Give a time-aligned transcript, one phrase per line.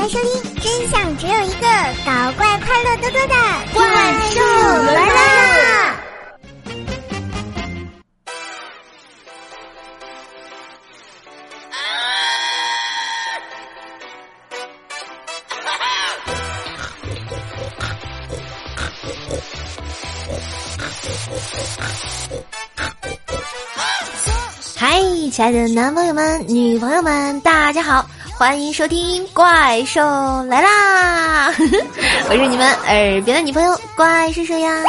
[0.00, 1.66] 来收听，真相只有一个，
[2.06, 3.34] 搞怪快乐多多的
[3.74, 3.84] 怪
[4.30, 4.40] 兽
[4.94, 5.94] 来啦！
[24.78, 24.98] 嗨，
[25.30, 28.08] 亲爱的男朋友们、女朋友们，大家好，
[28.40, 30.00] 欢迎收听《怪兽
[30.44, 31.52] 来啦》，
[32.30, 34.82] 我是你们耳边的女朋友怪兽兽呀。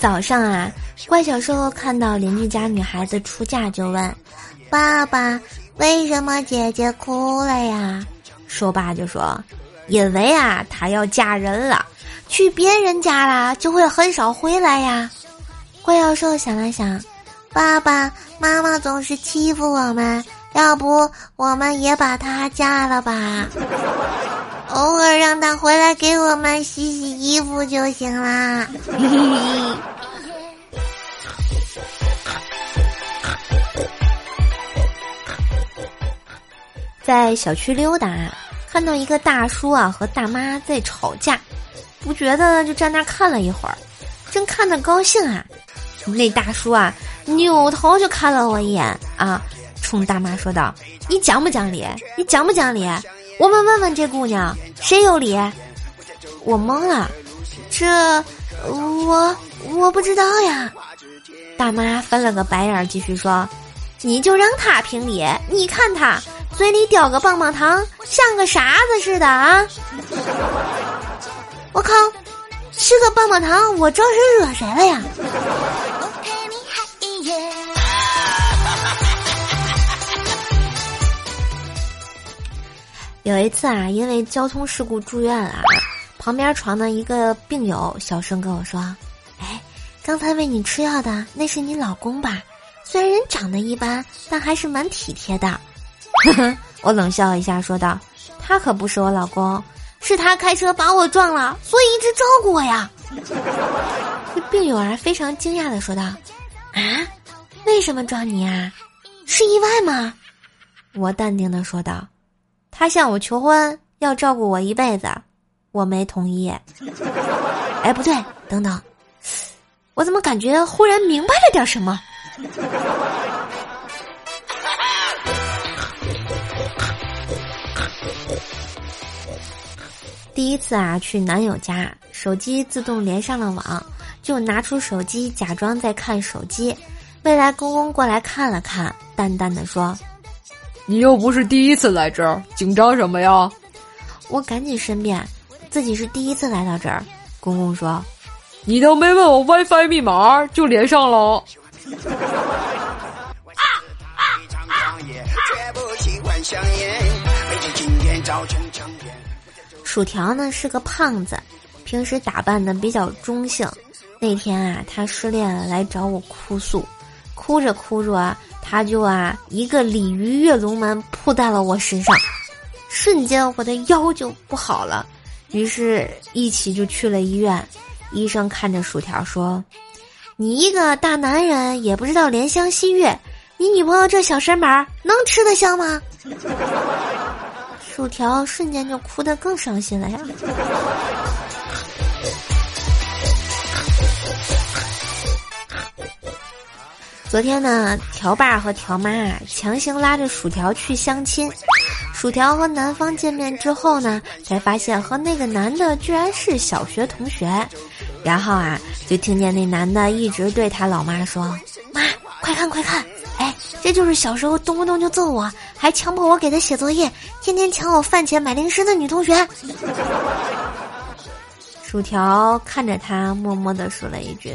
[0.00, 0.68] 早上啊，
[1.06, 4.16] 怪小兽看到邻居家女孩子出嫁，就问
[4.68, 5.40] ：“爸爸，
[5.76, 8.04] 为什么姐姐哭了呀？”
[8.48, 9.40] 说爸就说
[9.86, 11.86] ：“因为啊，她要嫁人了。”
[12.26, 15.08] 去别人家啦，就会很少回来呀。
[15.82, 17.00] 怪小兽想了想，
[17.52, 23.46] 爸爸妈妈总是欺负我们，要不我们也把她嫁了吧？
[24.70, 28.68] 偶尔让她回来给我们洗洗衣服就行啦。
[37.02, 38.08] 在小区溜达，
[38.70, 41.40] 看到一个大叔啊和大妈在吵架。
[41.98, 43.76] 不觉得就站那看了一会儿，
[44.30, 45.44] 正看得高兴啊，
[46.06, 46.92] 那大叔啊
[47.24, 49.40] 扭头就看了我一眼啊，
[49.82, 50.74] 冲大妈说道
[51.08, 51.86] ：“你讲不讲理？
[52.16, 52.88] 你讲不讲理？
[53.38, 55.38] 我们问问这姑娘谁有理？”
[56.44, 57.10] 我懵了，
[57.70, 57.86] 这
[58.66, 59.36] 我
[59.68, 60.70] 我不知道呀。
[61.58, 63.46] 大妈翻了个白眼，继续说
[64.00, 66.18] ：“你就让他评理，你看他
[66.56, 69.64] 嘴里叼个棒棒糖，像个傻子似的啊。
[71.72, 71.92] ”我靠，
[72.72, 75.02] 吃个棒棒糖，我招谁惹谁了呀？
[83.30, 85.62] 有一次啊，因为交通事故住院了，
[86.18, 88.80] 旁边床的一个病友小声跟我说
[89.40, 89.60] ：“哎，
[90.02, 92.42] 刚才喂你吃药的那是你老公吧？
[92.84, 95.60] 虽然人长得一般，但还是蛮体贴的。
[96.82, 97.96] ”我冷笑一下说道
[98.44, 99.62] ：“他可不是我老公。”
[100.02, 102.90] 是他开车把我撞了，所以一直照顾我呀。
[104.34, 106.02] 这 病友啊非常惊讶的说道
[106.74, 106.82] ：“啊，
[107.64, 108.72] 为什么撞你啊？
[109.26, 110.12] 是意外吗？”
[110.96, 112.04] 我淡定的说道
[112.80, 115.06] ：“他向我求婚，要照顾我一辈子，
[115.70, 116.50] 我没同意。”
[117.84, 118.14] 哎，不对，
[118.48, 118.80] 等等，
[119.92, 122.00] 我怎么感觉忽然明白了点什么？
[130.34, 133.86] 第一次啊，去男友家，手机自动连上了网，
[134.22, 136.74] 就拿出手机假装在看手机。
[137.24, 139.94] 未来公公过来看了看，淡淡的说
[140.90, 143.48] ：“你又不是第一次来这儿，紧张什么呀？”
[144.28, 145.24] 我赶紧申辩，
[145.70, 147.00] 自己是第一次来到这儿。
[147.38, 148.04] 公公说
[148.66, 151.44] ：“你都没问我 WiFi 密码就连上了。”
[153.54, 153.62] 啊
[154.16, 154.24] 啊啊
[159.84, 161.38] 薯条呢是个胖子，
[161.84, 163.68] 平时打扮的比较中性。
[164.18, 166.84] 那天啊，他失恋了，来找我哭诉，
[167.42, 172.14] 哭着哭着啊，他就啊一个鲤鱼跃龙门扑在了我身上，
[172.90, 175.06] 瞬间我的腰就不好了，
[175.50, 177.66] 于是一起就去了医院。
[178.12, 179.64] 医生看着薯条说
[180.36, 183.08] ：“你一个大男人也不知道怜香惜玉，
[183.56, 186.00] 你女朋友这小身板能吃得消吗？”
[187.90, 190.20] 薯条瞬间就哭得更伤心了呀！
[197.30, 201.48] 昨天呢，条爸和条妈啊强行拉着薯条去相亲。
[202.12, 207.48] 薯条和男方见面之后呢，才发现和那个男的居然是小学同学。
[208.24, 208.76] 然后啊，
[209.06, 211.56] 就听见那男的一直对他老妈说
[211.94, 212.02] ：“妈，
[212.40, 213.04] 快看快看！”
[213.38, 215.48] 哎，这就是小时候动不动就揍我，
[215.78, 217.08] 还强迫我给他写作业，
[217.40, 219.48] 天天抢我饭钱买零食的女同学。
[221.86, 224.52] 薯条看着他，默默的说了一句：“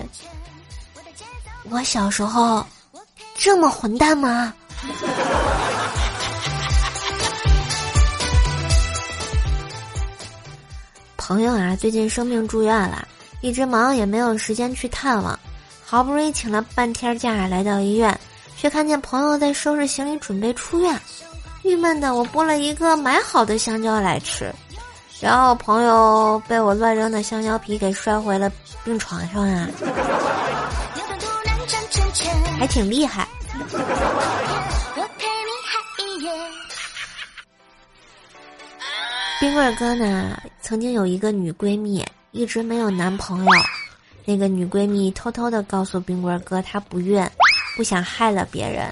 [1.69, 2.65] 我小时候
[3.35, 4.53] 这么混蛋吗？”
[11.17, 13.07] 朋友啊，最近生病住院了，
[13.41, 15.39] 一直忙也没有时间去探望，
[15.83, 18.17] 好不容易请了半天假来到医院。
[18.57, 20.97] 却看见朋友在收拾行李准备出院，
[21.63, 24.49] 郁闷的我剥了一个买好的香蕉来吃，
[25.19, 28.49] 然后朋友被我乱扔的香蕉皮给摔回了
[28.83, 29.67] 病床上啊！
[32.59, 33.27] 哎还挺厉害。
[39.39, 43.51] 冰棍儿哥呢，曾经有一个女闺蜜，一直没有男朋友。
[44.23, 47.23] 那个女闺蜜偷偷的告诉冰棍儿哥，她不孕，
[47.77, 48.91] 不想害了别人。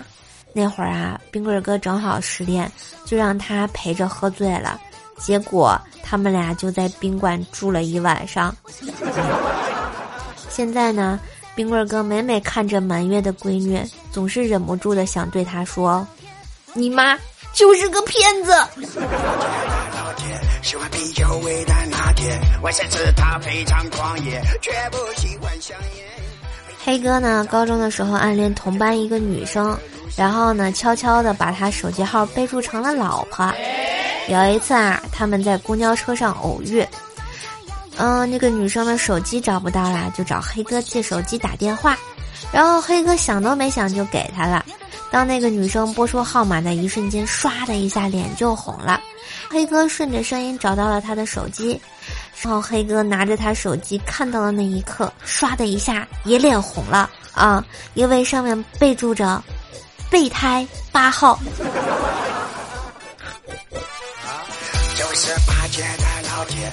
[0.54, 2.72] 那会儿啊，冰棍儿哥正好失恋，
[3.06, 4.80] 就让她陪着喝醉了。
[5.18, 8.56] 结果他们俩就在宾馆住了一晚上。
[10.50, 11.20] 现在呢，
[11.56, 13.80] 冰棍儿哥每每看着满月的闺女，
[14.12, 16.06] 总是忍不住的想对她说
[16.74, 17.16] ：“你妈
[17.54, 18.52] 就是个骗子。”
[26.84, 29.78] 黑哥呢，高中的时候暗恋同班一个女生，
[30.18, 33.54] 然后呢，悄悄的把她手机号备注成了老婆。
[34.28, 36.86] 有一次啊，他们在公交车上偶遇，
[37.98, 41.98] 嗯，那个女生的手机找不到了，就找黑哥借手机打电话，
[42.52, 44.66] 然后黑哥想都没想就给她了。
[45.12, 49.00] 当那个女生拨出号码的一瞬间，唰的一下脸就红了。
[49.50, 51.80] 黑哥顺着声音找到了她的手机，
[52.42, 57.64] 然后黑哥拿着她手机看到的那一刻，唰的一下也脸红了啊，
[57.94, 59.42] 因为上面备注着
[60.10, 61.40] “备胎八号”。
[64.98, 66.72] 就是八戒的老铁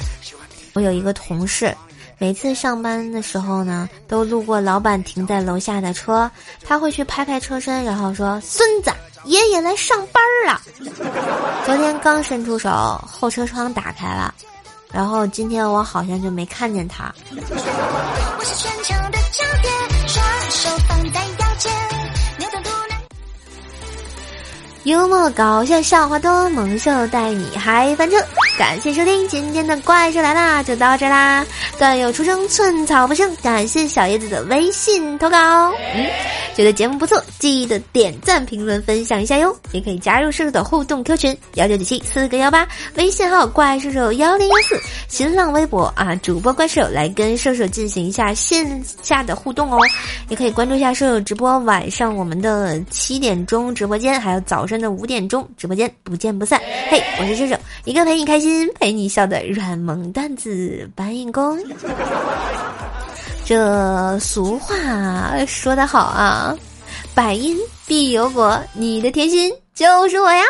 [0.72, 1.74] 我有一个同事。
[2.18, 6.30] 每次上班的时候呢，都路过老板停在楼下的车，
[6.62, 8.92] 他会去拍拍车身，然后说：“孙子，
[9.24, 10.60] 爷爷来上班了。”
[11.64, 12.68] 昨天刚伸出手，
[13.06, 14.34] 后车窗打开了，
[14.92, 17.10] 然后今天我好像就没看见他。
[24.84, 28.16] 幽默搞笑笑话多，猛兽带你嗨翻车。
[28.60, 31.46] 感谢收听今天的怪兽来啦，就到这啦。
[31.78, 33.34] 段友出生，寸草不生。
[33.36, 35.70] 感谢小叶子的微信投稿。
[35.94, 36.06] 嗯，
[36.54, 39.56] 觉得节目不错，记得点赞、评论、分享一下哟。
[39.72, 44.78] 也可以加入射手的互动 Q 群幺九九七四个幺八，微信号怪兽手幺零幺四，
[45.08, 49.78] 新浪微博啊主播怪兽来跟射手进行一下线下的互动哦。
[50.28, 56.60] 也可以关注一下射手直播，晚上我们的七点钟直播间，还有早上的五点钟直播间，不见不散。
[56.90, 58.68] 嘿，我是射手，一个陪你开心。
[58.78, 61.58] 陪你笑的软萌段子搬运工，
[63.44, 64.74] 这俗话
[65.46, 66.56] 说得好啊，
[67.14, 67.56] 百因
[67.86, 70.44] 必有果，你的甜心就是我呀。